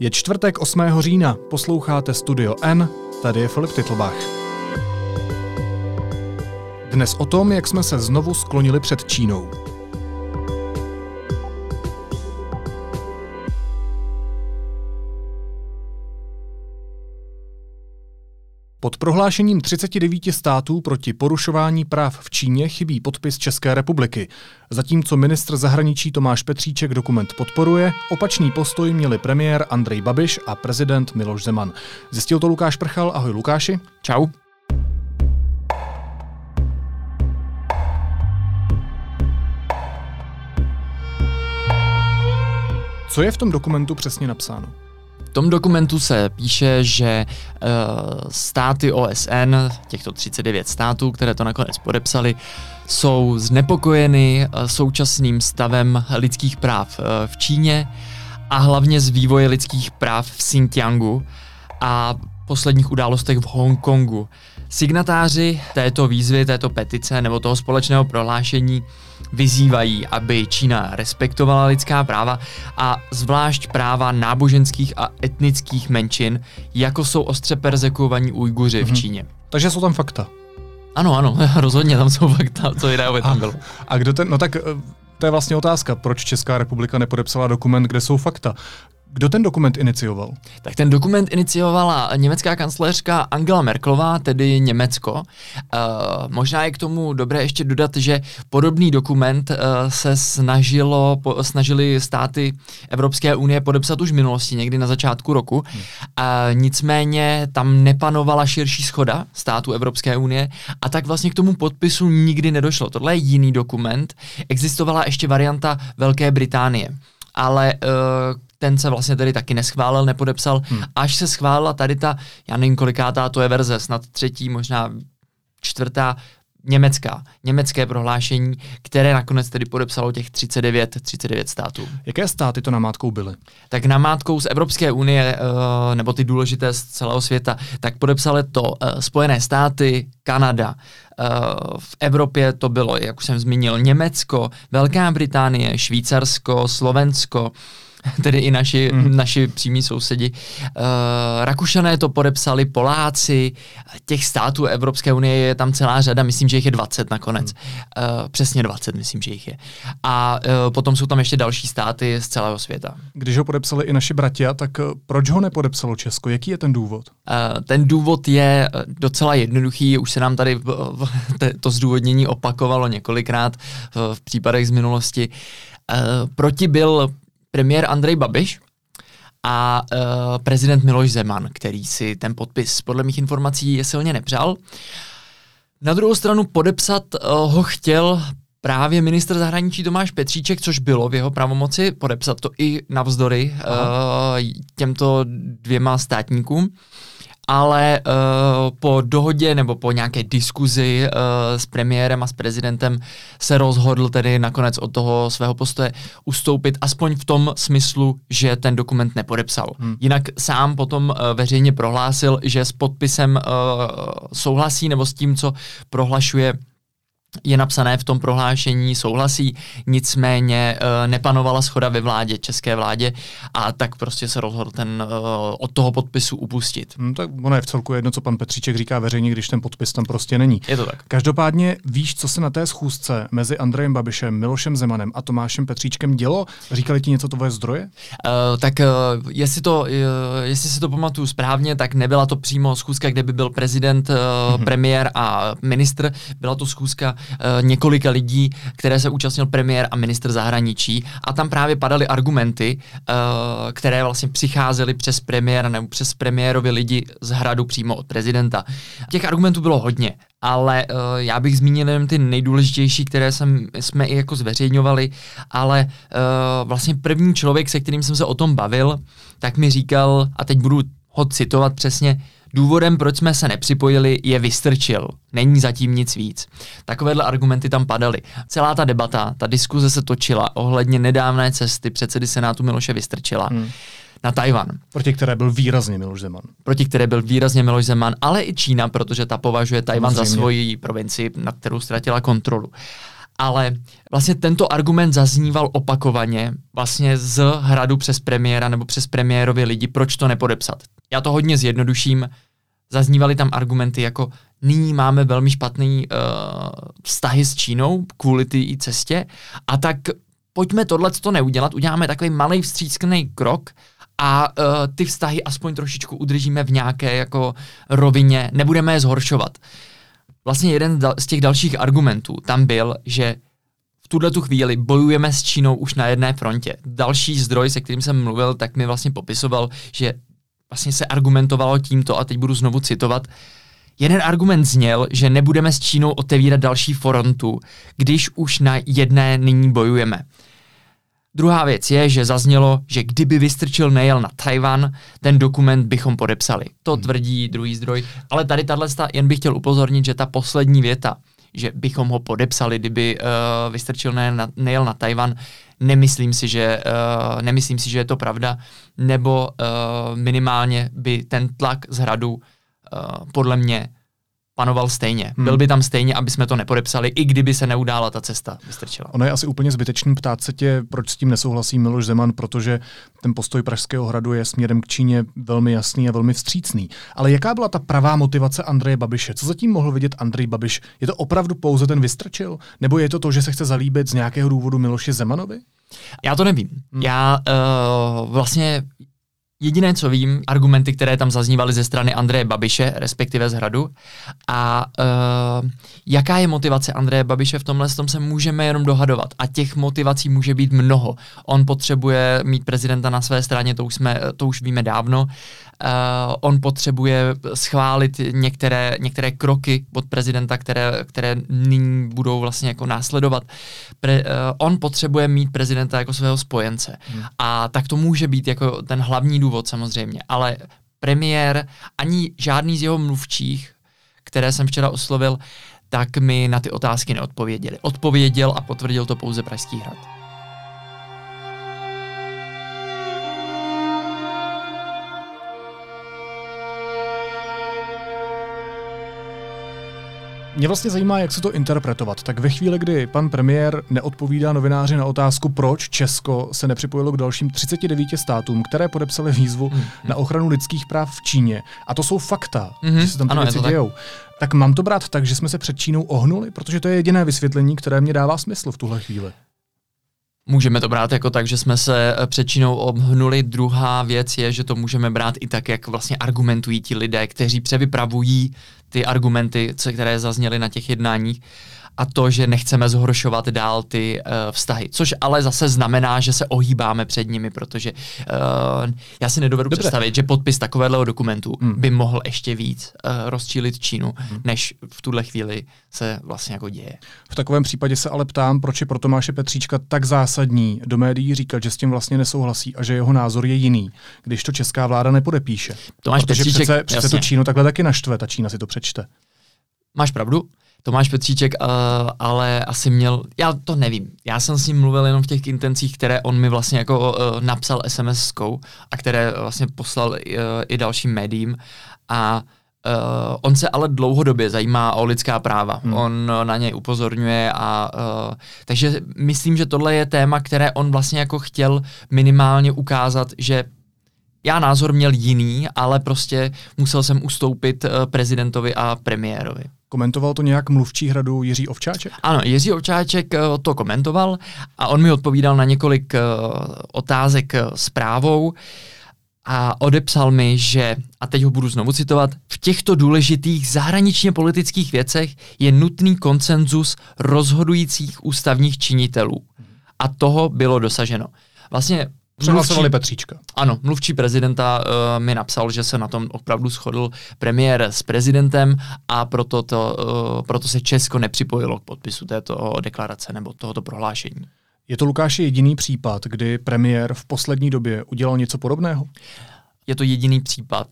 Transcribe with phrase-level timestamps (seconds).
[0.00, 0.82] Je čtvrtek 8.
[0.98, 2.88] října, posloucháte Studio N,
[3.22, 4.14] tady je Filip Titlbach.
[6.90, 9.67] Dnes o tom, jak jsme se znovu sklonili před Čínou.
[18.88, 24.28] Pod prohlášením 39 států proti porušování práv v Číně chybí podpis České republiky.
[24.70, 31.14] Zatímco ministr zahraničí Tomáš Petříček dokument podporuje, opačný postoj měli premiér Andrej Babiš a prezident
[31.14, 31.72] Miloš Zeman.
[32.10, 33.12] Zjistil to Lukáš Prchal.
[33.14, 33.80] Ahoj Lukáši.
[34.02, 34.26] Čau.
[43.10, 44.87] Co je v tom dokumentu přesně napsáno?
[45.38, 47.68] Tom dokumentu se píše, že uh,
[48.30, 49.54] státy OSN,
[49.88, 52.34] těchto 39 států, které to nakonec podepsali,
[52.86, 57.88] jsou znepokojeny uh, současným stavem lidských práv uh, v Číně
[58.50, 61.22] a hlavně z vývoje lidských práv v Xinjiangu
[61.80, 62.14] a
[62.46, 64.28] posledních událostech v Hongkongu.
[64.68, 68.82] Signatáři této výzvy, této petice nebo toho společného prohlášení
[69.32, 72.38] vyzývají, aby Čína respektovala lidská práva
[72.76, 76.40] a zvlášť práva náboženských a etnických menšin,
[76.74, 78.96] jako jsou ostře perzekovaní Ujguři v mhm.
[78.96, 79.24] Číně.
[79.50, 80.26] Takže jsou tam fakta.
[80.94, 83.54] Ano, ano, rozhodně tam jsou fakta, co jiného tam bylo.
[83.88, 84.60] A kdo ten, no tak eh,
[85.18, 88.54] to je vlastně otázka, proč Česká republika nepodepsala dokument, kde jsou fakta.
[89.12, 90.32] Kdo ten dokument inicioval?
[90.62, 95.12] Tak ten dokument iniciovala německá kancléřka Angela Merklová, tedy Německo.
[95.12, 95.22] Uh,
[96.28, 99.56] možná je k tomu dobré ještě dodat, že podobný dokument uh,
[99.88, 102.52] se snažilo, po, snažili státy
[102.88, 105.64] Evropské unie podepsat už v minulosti, někdy na začátku roku.
[105.66, 105.80] Hmm.
[105.80, 110.48] Uh, nicméně tam nepanovala širší schoda států Evropské unie
[110.82, 112.90] a tak vlastně k tomu podpisu nikdy nedošlo.
[112.90, 114.14] Tohle je jiný dokument.
[114.48, 116.88] Existovala ještě varianta Velké Británie
[117.38, 120.82] ale uh, ten se vlastně tedy taky neschválil, nepodepsal, hmm.
[120.96, 122.16] až se schválila tady ta,
[122.48, 124.92] já nevím kolikátá to je verze, snad třetí, možná
[125.60, 126.16] čtvrtá,
[126.64, 131.88] německá, německé prohlášení, které nakonec tedy podepsalo těch 39, 39 států.
[132.06, 133.34] Jaké státy to namátkou byly?
[133.68, 138.74] Tak namátkou z Evropské unie, eh, nebo ty důležité z celého světa, tak podepsali to
[138.80, 141.24] eh, Spojené státy, Kanada, eh,
[141.78, 147.52] v Evropě to bylo, jak už jsem zmínil, Německo, Velká Británie, Švýcarsko, Slovensko,
[148.22, 149.16] tedy i naši, mm.
[149.16, 150.30] naši přímí sousedi.
[150.30, 150.82] Uh,
[151.44, 153.52] Rakušané to podepsali, Poláci,
[154.06, 157.52] těch států Evropské unie je tam celá řada, myslím, že jich je 20 nakonec.
[157.52, 157.58] Mm.
[157.58, 159.58] Uh, přesně 20, myslím, že jich je.
[160.02, 162.94] A uh, potom jsou tam ještě další státy z celého světa.
[163.12, 164.70] Když ho podepsali i naši bratia, tak
[165.06, 166.28] proč ho nepodepsalo Česko?
[166.28, 167.04] Jaký je ten důvod?
[167.30, 170.60] Uh, ten důvod je docela jednoduchý, už se nám tady
[171.60, 173.56] to zdůvodnění opakovalo několikrát
[173.94, 175.28] v, v případech z minulosti.
[175.28, 177.10] Uh, proti byl
[177.58, 178.60] premiér Andrej Babiš
[179.42, 179.98] a uh,
[180.38, 184.56] prezident Miloš Zeman, který si ten podpis podle mých informací je silně nepřál.
[185.80, 188.22] Na druhou stranu podepsat uh, ho chtěl
[188.60, 194.40] právě ministr zahraničí Tomáš Petříček, což bylo v jeho pravomoci, podepsat to i navzdory uh,
[194.76, 195.24] těmto
[195.62, 196.68] dvěma státníkům
[197.48, 198.12] ale uh,
[198.80, 201.20] po dohodě nebo po nějaké diskuzi uh,
[201.56, 202.98] s premiérem a s prezidentem
[203.40, 205.92] se rozhodl tedy nakonec od toho svého postoje
[206.24, 209.66] ustoupit, aspoň v tom smyslu, že ten dokument nepodepsal.
[209.78, 209.96] Hmm.
[210.00, 213.42] Jinak sám potom uh, veřejně prohlásil, že s podpisem uh,
[214.32, 215.52] souhlasí nebo s tím, co
[215.90, 216.54] prohlašuje
[217.44, 219.56] je napsané v tom prohlášení, souhlasí,
[219.86, 223.12] nicméně uh, nepanovala schoda ve vládě, české vládě
[223.54, 226.94] a tak prostě se rozhodl ten uh, od toho podpisu upustit.
[226.98, 229.92] Hmm, tak ono je v celku jedno, co pan Petříček říká veřejně, když ten podpis
[229.92, 230.60] tam prostě není.
[230.68, 231.02] Je to tak.
[231.08, 236.16] Každopádně víš, co se na té schůzce mezi Andrejem Babišem, Milošem Zemanem a Tomášem Petříčkem
[236.16, 236.46] dělo?
[236.70, 237.82] Říkali ti něco tvoje zdroje?
[237.82, 239.86] Uh, tak uh, jestli, to, uh,
[240.42, 244.16] jestli si to pamatuju správně, tak nebyla to přímo schůzka, kde by byl prezident, uh,
[244.16, 244.64] mm-hmm.
[244.64, 246.12] premiér a ministr.
[246.40, 247.17] Byla to schůzka
[247.60, 253.14] několika lidí, které se účastnil premiér a ministr zahraničí a tam právě padaly argumenty, uh,
[253.72, 258.64] které vlastně přicházely přes premiéra nebo přes premiérovi lidi z hradu přímo od prezidenta.
[259.10, 264.06] Těch argumentů bylo hodně, ale uh, já bych zmínil jen ty nejdůležitější, které jsem, jsme
[264.06, 265.10] i jako zveřejňovali,
[265.50, 265.88] ale
[266.64, 268.98] vlastně první člověk, se kterým jsem se o tom bavil,
[269.38, 272.22] tak mi říkal, a teď budu ho citovat přesně,
[272.54, 275.08] Důvodem, proč jsme se nepřipojili, je Vystrčil.
[275.32, 276.46] Není zatím nic víc.
[276.84, 278.18] Takovéhle argumenty tam padaly.
[278.48, 283.48] Celá ta debata, ta diskuze se točila ohledně nedávné cesty předsedy Senátu Miloše Vystrčila.
[283.52, 283.68] Hmm
[284.24, 284.66] na Tajvan.
[284.92, 286.42] Proti které byl výrazně Miloš Zeman.
[286.62, 290.76] Proti které byl výrazně Miloš Zeman, ale i Čína, protože ta považuje Tajvan za svoji
[290.76, 292.72] provincii, na kterou ztratila kontrolu.
[293.40, 293.74] ale
[294.10, 300.16] vlastně tento argument zazníval opakovaně vlastně z hradu přes premiéra nebo přes premiérovi lidi, proč
[300.16, 300.82] to nepodepsat.
[301.12, 302.28] Já to hodně zjednoduším,
[302.90, 304.30] zaznívaly tam argumenty jako
[304.62, 306.18] nyní máme velmi špatný uh,
[307.04, 309.26] vztahy s Čínou kvůli té cestě
[309.66, 309.96] a tak
[310.52, 313.70] pojďme tohle to neudělat, uděláme takový malý vstřícný krok
[314.18, 314.64] a uh,
[314.94, 317.54] ty vztahy aspoň trošičku udržíme v nějaké jako
[317.90, 319.58] rovině, nebudeme je zhoršovat.
[320.44, 323.36] Vlastně jeden z těch dalších argumentů tam byl, že
[324.04, 326.76] v tuhle tu chvíli bojujeme s Čínou už na jedné frontě.
[326.86, 330.12] Další zdroj, se kterým jsem mluvil, tak mi vlastně popisoval, že
[330.70, 333.28] vlastně se argumentovalo tímto, a teď budu znovu citovat,
[334.00, 337.60] Jeden argument zněl, že nebudeme s Čínou otevírat další frontu,
[337.96, 340.22] když už na jedné nyní bojujeme.
[341.34, 346.64] Druhá věc je, že zaznělo, že kdyby Vystrčil nejel na Tajvan, ten dokument bychom podepsali.
[346.82, 347.02] To hmm.
[347.02, 348.04] tvrdí druhý zdroj.
[348.30, 351.16] Ale tady tahle, jen bych chtěl upozornit, že ta poslední věta,
[351.54, 355.34] že bychom ho podepsali, kdyby uh, Vystrčil nejel na, nejel na Tajvan,
[355.80, 358.58] nemyslím si, že, uh, nemyslím si, že je to pravda,
[358.98, 362.40] nebo uh, minimálně by ten tlak z hradu uh,
[363.32, 363.88] podle mě
[364.58, 365.34] panoval stejně.
[365.36, 365.44] Hmm.
[365.44, 369.14] Byl by tam stejně, aby jsme to nepodepsali, i kdyby se neudála ta cesta vystrčila.
[369.14, 372.80] Ono je asi úplně zbytečný ptát se tě, proč s tím nesouhlasí Miloš Zeman, protože
[373.22, 376.88] ten postoj Pražského hradu je směrem k Číně velmi jasný a velmi vstřícný.
[377.14, 379.34] Ale jaká byla ta pravá motivace Andreje Babiše?
[379.34, 380.80] Co zatím mohl vidět Andrej Babiš?
[381.00, 382.58] Je to opravdu pouze ten vystrčil?
[382.80, 385.58] Nebo je to to, že se chce zalíbit z nějakého důvodu Miloši Zemanovi?
[386.24, 386.68] Já to nevím.
[386.92, 387.02] Hmm.
[387.02, 388.82] Já uh, vlastně
[389.62, 393.90] Jediné, co vím, argumenty, které tam zaznívaly ze strany Andreje Babiše, respektive z Hradu.
[394.48, 395.70] A uh,
[396.06, 399.34] jaká je motivace Andreje Babiše v tomhle, tom se můžeme jenom dohadovat.
[399.38, 401.14] A těch motivací může být mnoho.
[401.46, 405.26] On potřebuje mít prezidenta na své straně, to už, jsme, to už víme dávno.
[405.84, 407.22] Uh, on potřebuje
[407.54, 413.42] schválit některé, některé kroky od prezidenta, které, které nyní budou vlastně jako následovat.
[414.00, 414.28] Pre, uh,
[414.58, 416.96] on potřebuje mít prezidenta jako svého spojence.
[417.08, 417.22] Hmm.
[417.38, 420.20] A tak to může být jako ten hlavní důvod samozřejmě.
[420.28, 420.56] Ale
[421.00, 423.72] premiér ani žádný z jeho mluvčích,
[424.24, 425.38] které jsem včera oslovil,
[425.88, 427.78] tak mi na ty otázky neodpověděli.
[427.80, 430.17] Odpověděl a potvrdil to pouze Pražský hrad.
[440.58, 442.22] Mě vlastně zajímá, jak se to interpretovat.
[442.22, 447.16] Tak ve chvíli, kdy pan premiér neodpovídá novináři na otázku, proč Česko se nepřipojilo k
[447.16, 450.08] dalším 39 státům, které podepsali výzvu mm-hmm.
[450.08, 452.98] na ochranu lidských práv v Číně, a to jsou fakta, mm-hmm.
[452.98, 453.98] že se tam ty ano, věci dějou, tak.
[454.40, 457.24] tak mám to brát tak, že jsme se před Čínou ohnuli, protože to je jediné
[457.24, 459.32] vysvětlení, které mě dává smysl v tuhle chvíli.
[460.50, 463.42] Můžeme to brát jako tak, že jsme se eh, před Čínou obhnuli.
[463.42, 467.60] Druhá věc je, že to můžeme brát i tak, jak vlastně argumentují ti lidé, kteří
[467.60, 468.54] převypravují
[468.88, 471.40] ty argumenty, které zazněly na těch jednáních
[471.98, 474.88] a to, že nechceme zhoršovat dál ty uh, vztahy.
[474.90, 477.98] Což ale zase znamená, že se ohýbáme před nimi, protože uh,
[479.22, 479.80] já si nedovedu Dobře.
[479.80, 481.80] představit, že podpis takového dokumentu hmm.
[481.80, 484.40] by mohl ještě víc uh, rozčílit Čínu, hmm.
[484.44, 486.92] než v tuhle chvíli se vlastně jako děje.
[487.30, 491.34] V takovém případě se ale ptám, proč je pro Tomáše Petříčka tak zásadní do médií
[491.34, 493.90] říkat, že s tím vlastně nesouhlasí a že jeho názor je jiný,
[494.24, 495.74] když to česká vláda nepodepíše.
[496.02, 499.06] Tomáš Protože Petříček, přece, přece tu Čínu takhle taky naštve, ta Čína si to přečte.
[499.94, 500.48] Máš pravdu,
[500.88, 501.68] Tomáš Petříček, uh,
[502.18, 505.94] ale asi měl, já to nevím, já jsem s ním mluvil jenom v těch intencích,
[505.94, 510.16] které on mi vlastně jako uh, napsal SMS-kou a které vlastně poslal uh,
[510.68, 511.56] i dalším médiím
[512.08, 512.42] a
[512.86, 515.80] Uh, on se ale dlouhodobě zajímá o lidská práva.
[515.84, 515.94] Hmm.
[515.94, 521.18] On na něj upozorňuje a uh, takže myslím, že tohle je téma, které on vlastně
[521.18, 523.64] jako chtěl minimálně ukázat, že
[524.44, 529.64] já názor měl jiný, ale prostě musel jsem ustoupit uh, prezidentovi a premiérovi.
[529.88, 532.12] Komentoval to nějak mluvčí hradu Jiří Ovčáček?
[532.22, 534.38] Ano, Jiří Ovčáček eh, to komentoval
[534.78, 536.20] a on mi odpovídal na několik uh,
[536.92, 538.52] otázek zprávou
[539.44, 544.92] a odepsal mi, že, a teď ho budu znovu citovat, v těchto důležitých zahraničně politických
[544.92, 549.42] věcech je nutný konsenzus rozhodujících ústavních činitelů.
[549.98, 551.26] A toho bylo dosaženo.
[551.70, 553.38] Vlastně Přehlasovali Petříčka.
[553.54, 558.76] Ano, mluvčí prezidenta uh, mi napsal, že se na tom opravdu shodl premiér s prezidentem
[559.08, 564.46] a proto, to, uh, proto se Česko nepřipojilo k podpisu této deklarace nebo tohoto prohlášení.
[564.88, 569.04] Je to Lukáš jediný případ, kdy premiér v poslední době udělal něco podobného?
[569.86, 570.86] Je to jediný případ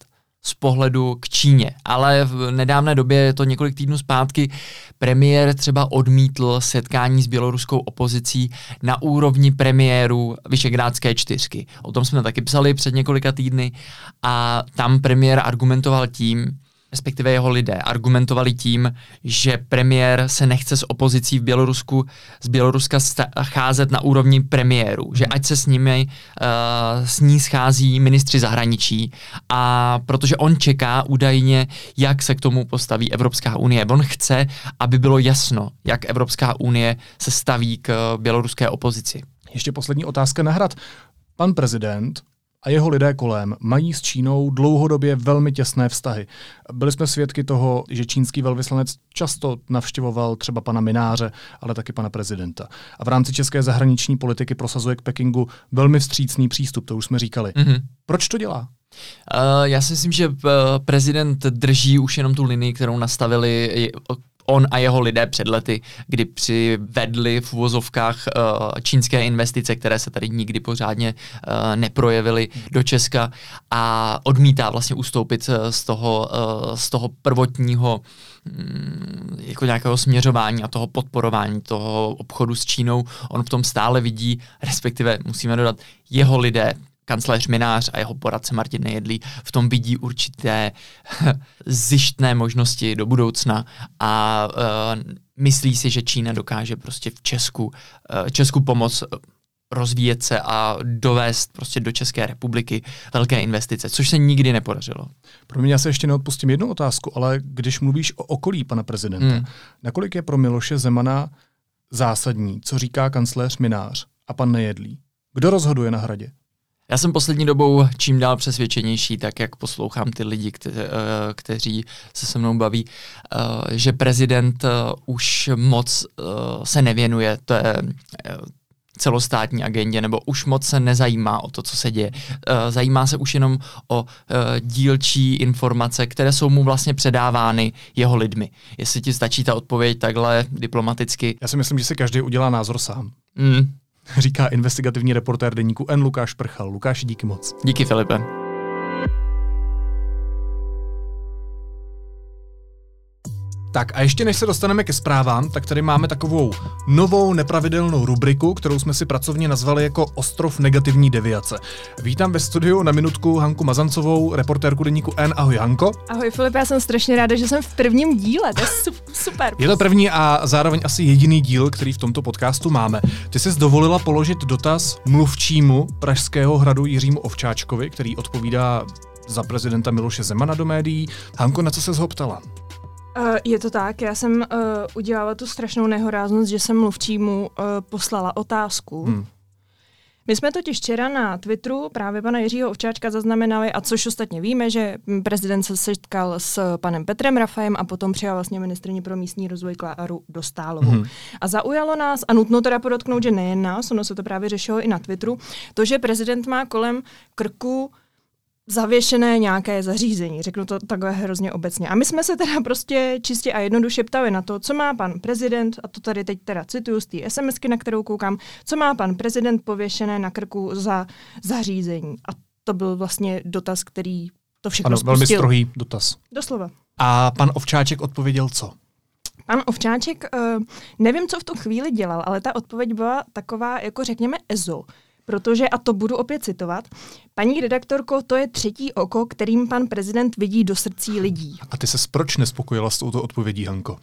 [0.46, 1.70] z pohledu k Číně.
[1.84, 4.50] Ale v nedávné době, je to několik týdnů zpátky,
[4.98, 8.50] premiér třeba odmítl setkání s běloruskou opozicí
[8.82, 11.66] na úrovni premiéru Vyšegrádské čtyřky.
[11.82, 13.72] O tom jsme taky psali před několika týdny
[14.22, 16.58] a tam premiér argumentoval tím,
[16.96, 18.92] respektive jeho lidé, argumentovali tím,
[19.24, 22.04] že premiér se nechce s opozicí v Bělorusku
[22.42, 22.98] z Běloruska
[23.42, 29.12] cházet na úrovni premiéru, že ať se s nimi uh, s ní schází ministři zahraničí
[29.48, 33.84] a protože on čeká údajně, jak se k tomu postaví Evropská unie.
[33.84, 34.46] On chce,
[34.80, 39.22] aby bylo jasno, jak Evropská unie se staví k běloruské opozici.
[39.52, 40.74] Ještě poslední otázka na hrad.
[41.36, 42.22] Pan prezident
[42.66, 46.26] a jeho lidé kolem mají s Čínou dlouhodobě velmi těsné vztahy.
[46.72, 52.10] Byli jsme svědky toho, že čínský velvyslanec často navštěvoval třeba pana Mináře, ale taky pana
[52.10, 52.68] prezidenta.
[52.98, 57.18] A v rámci české zahraniční politiky prosazuje k Pekingu velmi vstřícný přístup, to už jsme
[57.18, 57.52] říkali.
[57.52, 57.80] Mm-hmm.
[58.06, 58.58] Proč to dělá?
[58.58, 60.34] Uh, já si myslím, že uh,
[60.84, 63.90] prezident drží už jenom tu linii, kterou nastavili
[64.46, 70.10] on a jeho lidé před lety, kdy přivedli v uvozovkách uh, čínské investice, které se
[70.10, 73.30] tady nikdy pořádně uh, neprojevily do Česka
[73.70, 76.30] a odmítá vlastně ustoupit uh, z toho,
[76.74, 83.04] z toho prvotního um, jako nějakého směřování a toho podporování toho obchodu s Čínou.
[83.30, 85.76] On v tom stále vidí, respektive musíme dodat,
[86.10, 86.74] jeho lidé
[87.06, 90.72] kancléř Minář a jeho poradce Martin Nejedlý v tom vidí určité
[91.66, 93.64] zjištné možnosti do budoucna
[94.00, 94.48] a
[94.96, 95.02] uh,
[95.36, 99.04] myslí si, že Čína dokáže prostě v Česku, uh, Česku pomoc
[99.72, 102.82] rozvíjet se a dovést prostě do České republiky
[103.14, 105.06] velké investice, což se nikdy nepodařilo.
[105.46, 109.34] Pro mě já se ještě neodpustím jednu otázku, ale když mluvíš o okolí pana prezidenta,
[109.34, 109.44] hmm.
[109.82, 111.30] nakolik je pro Miloše Zemana
[111.90, 114.98] zásadní, co říká kancléř Minář a pan Nejedlý?
[115.34, 116.30] Kdo rozhoduje na hradě?
[116.90, 120.84] Já jsem poslední dobou čím dál přesvědčenější, tak jak poslouchám ty lidi, kte, eh,
[121.34, 124.68] kteří se se mnou baví, eh, že prezident eh,
[125.06, 126.06] už moc
[126.64, 127.82] se nevěnuje té
[128.98, 132.10] celostátní agendě, nebo už moc se nezajímá o to, co se děje.
[132.68, 134.04] Zajímá se už jenom o
[134.60, 138.50] dílčí informace, které jsou mu vlastně předávány jeho lidmi.
[138.78, 141.38] Jestli ti stačí ta odpověď takhle diplomaticky.
[141.42, 143.10] Já si myslím, že si každý udělá názor sám.
[143.34, 143.72] Mm,
[144.18, 146.02] říká investigativní reportér deníku N.
[146.02, 146.68] Lukáš Prchal.
[146.68, 147.54] Lukáš, díky moc.
[147.64, 148.18] Díky, Filipe.
[153.76, 156.52] Tak a ještě než se dostaneme ke zprávám, tak tady máme takovou
[156.86, 161.58] novou nepravidelnou rubriku, kterou jsme si pracovně nazvali jako Ostrov negativní deviace.
[162.02, 165.34] Vítám ve studiu na minutku Hanku Mazancovou, reportérku deníku N.
[165.36, 165.92] Ahoj Hanko.
[166.08, 168.66] Ahoj Filip, já jsem strašně ráda, že jsem v prvním díle, to je
[169.12, 169.54] super.
[169.58, 173.00] Je to první a zároveň asi jediný díl, který v tomto podcastu máme.
[173.30, 178.82] Ty jsi dovolila položit dotaz mluvčímu Pražského hradu Jiřímu Ovčáčkovi, který odpovídá
[179.28, 181.08] za prezidenta Miloše Zemana do médií.
[181.38, 182.42] Hanko, na co se ho ptala?
[183.18, 184.46] Uh, je to tak, já jsem uh,
[184.94, 189.04] udělala tu strašnou nehoráznost, že jsem mluvčímu uh, poslala otázku.
[189.04, 189.26] Hmm.
[190.28, 194.70] My jsme totiž včera na Twitteru právě pana Jiřího Ovčáčka zaznamenali, a což ostatně víme,
[194.70, 199.48] že prezident se setkal s panem Petrem Rafajem a potom přijal vlastně ministrní pro místní
[199.48, 200.90] rozvoj Kláru Dostálovou.
[200.90, 201.04] Hmm.
[201.40, 204.80] A zaujalo nás, a nutno teda podotknout, že nejen nás, ono se to právě řešilo
[204.80, 205.38] i na Twitteru,
[205.74, 207.02] to, že prezident má kolem
[207.34, 207.90] krku
[208.68, 211.88] zavěšené nějaké zařízení, řeknu to takhle hrozně obecně.
[211.88, 215.20] A my jsme se teda prostě čistě a jednoduše ptali na to, co má pan
[215.20, 218.94] prezident, a to tady teď teda cituju z té SMSky, na kterou koukám, co má
[218.94, 221.06] pan prezident pověšené na krku za
[221.44, 222.16] zařízení.
[222.28, 222.32] A
[222.64, 224.28] to byl vlastně dotaz, který
[224.60, 225.12] to všechno ano, spustil.
[225.12, 226.16] velmi strohý dotaz.
[226.32, 226.70] Doslova.
[226.98, 228.72] A pan Ovčáček odpověděl co?
[229.46, 230.62] Pan Ovčáček, uh,
[230.98, 234.84] nevím, co v tu chvíli dělal, ale ta odpověď byla taková, jako řekněme, EZO.
[235.26, 236.84] Protože, a to budu opět citovat,
[237.34, 241.58] paní redaktorko, to je třetí oko, kterým pan prezident vidí do srdcí lidí.
[241.70, 243.98] A ty se proč nespokojila s touto odpovědí, Hanko?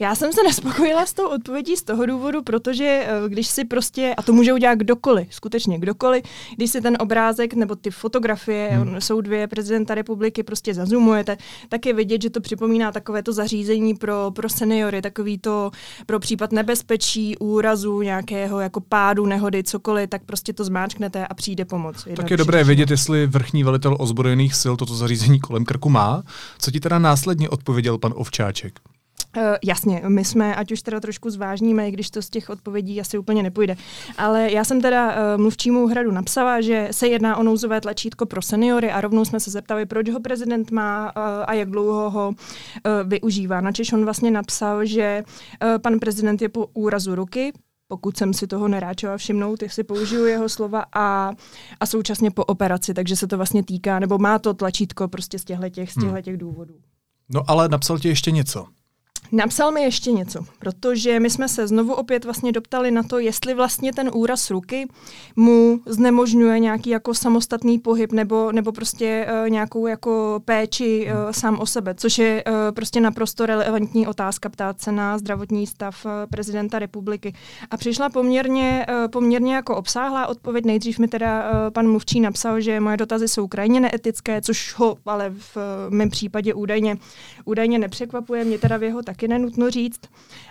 [0.00, 4.14] Já jsem se nespokojila s tou odpovědí z toho důvodu, protože eh, když si prostě,
[4.16, 6.24] a to může udělat kdokoliv, skutečně kdokoliv,
[6.56, 9.00] když si ten obrázek nebo ty fotografie, hmm.
[9.00, 11.36] jsou dvě prezidenta republiky, prostě zazumujete,
[11.68, 15.70] tak je vidět, že to připomíná takové to zařízení pro, pro seniory, takový to
[16.06, 21.64] pro případ nebezpečí, úrazu, nějakého jako pádu, nehody, cokoliv, tak prostě to zmáčknete a přijde
[21.64, 22.08] pomoc.
[22.16, 26.22] Tak je dobré vědět, jestli vrchní velitel ozbrojených sil toto zařízení kolem krku má.
[26.58, 28.80] Co ti teda následně odpověděl pan Ovčáček?
[29.36, 33.00] Uh, jasně, my jsme, ať už teda trošku zvážníme, i když to z těch odpovědí
[33.00, 33.76] asi úplně nepůjde.
[34.18, 38.42] Ale já jsem teda uh, mluvčímu hradu napsala, že se jedná o nouzové tlačítko pro
[38.42, 42.28] seniory a rovnou jsme se zeptali, proč ho prezident má uh, a jak dlouho ho
[42.28, 42.34] uh,
[43.08, 43.60] využívá.
[43.60, 47.52] Načež on vlastně napsal, že uh, pan prezident je po úrazu ruky,
[47.88, 51.32] pokud jsem si toho neráčela všimnout, si použiju jeho slova a,
[51.80, 55.44] a současně po operaci, takže se to vlastně týká, nebo má to tlačítko prostě z
[55.44, 56.04] těchto těch, z hmm.
[56.04, 56.74] těchto těch důvodů.
[57.28, 58.66] No ale napsal ti ještě něco.
[59.32, 63.54] Napsal mi ještě něco, protože my jsme se znovu opět vlastně doptali na to, jestli
[63.54, 64.88] vlastně ten úraz ruky
[65.36, 71.58] mu znemožňuje nějaký jako samostatný pohyb nebo, nebo prostě uh, nějakou jako péči uh, sám
[71.60, 76.10] o sebe, což je uh, prostě naprosto relevantní otázka ptát se na zdravotní stav uh,
[76.30, 77.34] prezidenta republiky.
[77.70, 80.64] A přišla poměrně, uh, poměrně jako obsáhlá odpověď.
[80.64, 84.96] Nejdřív mi teda uh, pan Mluvčí napsal, že moje dotazy jsou krajně neetické, což ho
[85.06, 85.62] ale v uh,
[85.94, 86.96] mém případě údajně,
[87.46, 88.44] údajně nepřekvapuje.
[88.44, 90.00] Mě teda v jeho tak taky nenutno říct.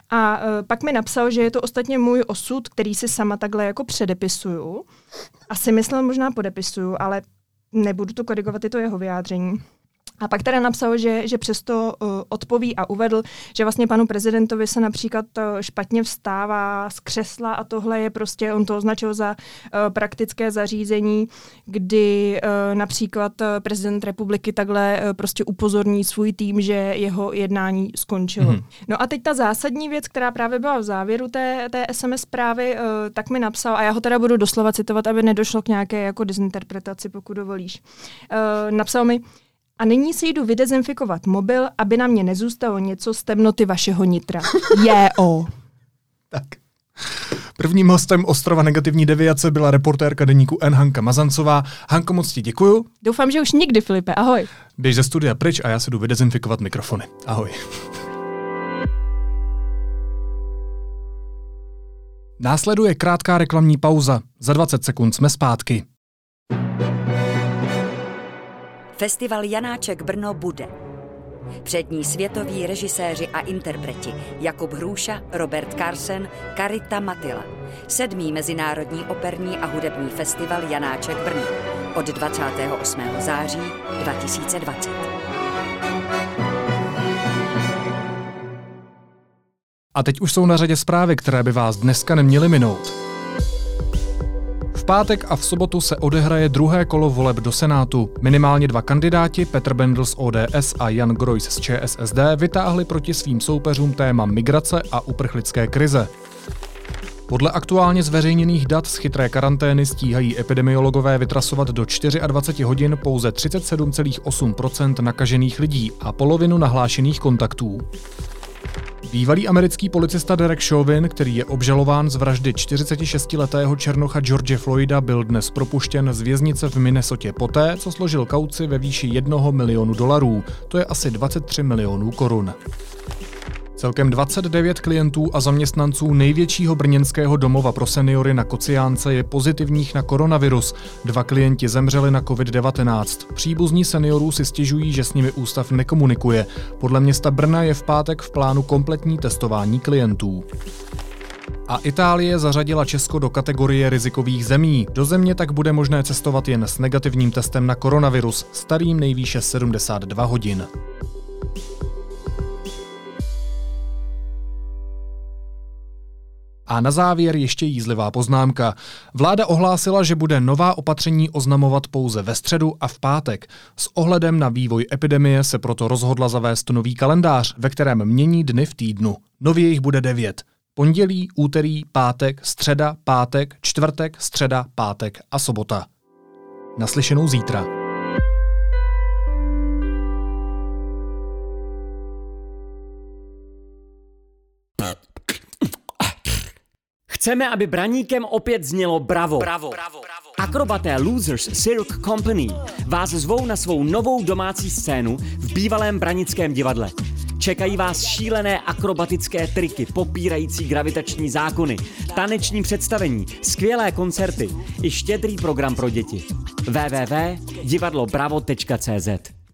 [0.10, 3.66] A uh, pak mi napsal, že je to ostatně můj osud, který si sama takhle
[3.66, 4.86] jako předepisuju.
[5.50, 7.22] Asi myslel možná podepisuju, ale
[7.72, 9.54] nebudu to korigovat, je to jeho vyjádření.
[10.20, 13.24] A pak teda napsal, že, že přesto uh, odpoví a uvedl,
[13.58, 18.54] že vlastně panu prezidentovi se například uh, špatně vstává z křesla a tohle je prostě,
[18.54, 21.28] on to označil za uh, praktické zařízení,
[21.66, 27.92] kdy uh, například uh, prezident republiky takhle uh, prostě upozorní svůj tým, že jeho jednání
[27.96, 28.52] skončilo.
[28.52, 28.64] Mm-hmm.
[28.88, 32.76] No a teď ta zásadní věc, která právě byla v závěru té, té SMS zprávy,
[32.76, 32.82] uh,
[33.14, 36.24] tak mi napsal, a já ho teda budu doslova citovat, aby nedošlo k nějaké jako
[36.24, 37.82] dezinterpretaci, pokud dovolíš.
[38.32, 39.20] Uh, napsal mi,
[39.80, 44.42] a nyní si jdu vydezinfikovat mobil, aby na mě nezůstalo něco z temnoty vašeho nitra.
[44.86, 45.46] Je o.
[46.30, 46.44] Tak.
[47.58, 50.74] Prvním hostem Ostrova negativní deviace byla reportérka deníku N.
[50.74, 51.64] Hanka Mazancová.
[51.90, 52.86] Hanko, moc ti děkuju.
[53.04, 54.16] Doufám, že už nikdy, Filipe.
[54.16, 54.48] Ahoj.
[54.78, 57.04] Běž ze studia pryč a já si jdu vydezinfikovat mikrofony.
[57.26, 57.52] Ahoj.
[62.40, 64.22] Následuje krátká reklamní pauza.
[64.40, 65.84] Za 20 sekund jsme zpátky.
[68.98, 70.68] Festival Janáček Brno bude.
[71.64, 77.44] Přední světoví režiséři a interpreti Jakub Hrůša, Robert Carsen, Karita Matila.
[77.88, 81.42] Sedmý Mezinárodní operní a hudební festival Janáček Brno
[81.96, 83.02] od 28.
[83.20, 83.60] září
[84.04, 84.92] 2020.
[89.96, 93.05] A teď už jsou na řadě zprávy, které by vás dneska neměly minout
[94.86, 98.10] pátek a v sobotu se odehraje druhé kolo voleb do Senátu.
[98.22, 103.42] Minimálně dva kandidáti, Petr Bendl z ODS a Jan Grojs z ČSSD, vytáhli proti svým
[103.42, 106.08] soupeřům téma migrace a uprchlické krize.
[107.28, 111.86] Podle aktuálně zveřejněných dat z chytré karantény stíhají epidemiologové vytrasovat do
[112.28, 117.82] 24 hodin pouze 37,8% nakažených lidí a polovinu nahlášených kontaktů.
[119.16, 125.24] Bývalý americký policista Derek Chauvin, který je obžalován z vraždy 46-letého černocha George Floyda, byl
[125.24, 130.44] dnes propuštěn z věznice v Minnesotě poté, co složil kauci ve výši 1 milionu dolarů,
[130.68, 132.54] to je asi 23 milionů korun.
[133.86, 140.02] Celkem 29 klientů a zaměstnanců největšího brněnského domova pro seniory na Kociánce je pozitivních na
[140.02, 140.74] koronavirus.
[141.06, 143.34] Dva klienti zemřeli na COVID-19.
[143.34, 146.46] Příbuzní seniorů si stěžují, že s nimi ústav nekomunikuje.
[146.80, 150.44] Podle města Brna je v pátek v plánu kompletní testování klientů.
[151.68, 154.88] A Itálie zařadila Česko do kategorie rizikových zemí.
[154.94, 160.26] Do země tak bude možné cestovat jen s negativním testem na koronavirus, starým nejvýše 72
[160.26, 160.68] hodin.
[166.68, 168.74] A na závěr ještě jízlivá poznámka.
[169.14, 173.48] Vláda ohlásila, že bude nová opatření oznamovat pouze ve středu a v pátek.
[173.78, 178.66] S ohledem na vývoj epidemie se proto rozhodla zavést nový kalendář, ve kterém mění dny
[178.66, 179.16] v týdnu.
[179.42, 180.44] Nově jich bude devět.
[180.74, 185.86] Pondělí, úterý, pátek, středa, pátek, čtvrtek, středa, pátek a sobota.
[186.78, 187.85] Naslyšenou zítra.
[197.26, 199.40] Chceme, aby braníkem opět znělo bravo.
[199.40, 199.70] Bravo.
[199.70, 200.02] bravo.
[200.38, 202.48] Akrobaté Losers Cirque Company
[202.88, 206.92] vás zvou na svou novou domácí scénu v bývalém branickém divadle.
[207.40, 211.78] Čekají vás šílené akrobatické triky, popírající gravitační zákony,
[212.16, 214.50] taneční představení, skvělé koncerty
[214.84, 216.24] i štědrý program pro děti.
[216.68, 219.45] www.divadlobravo.cz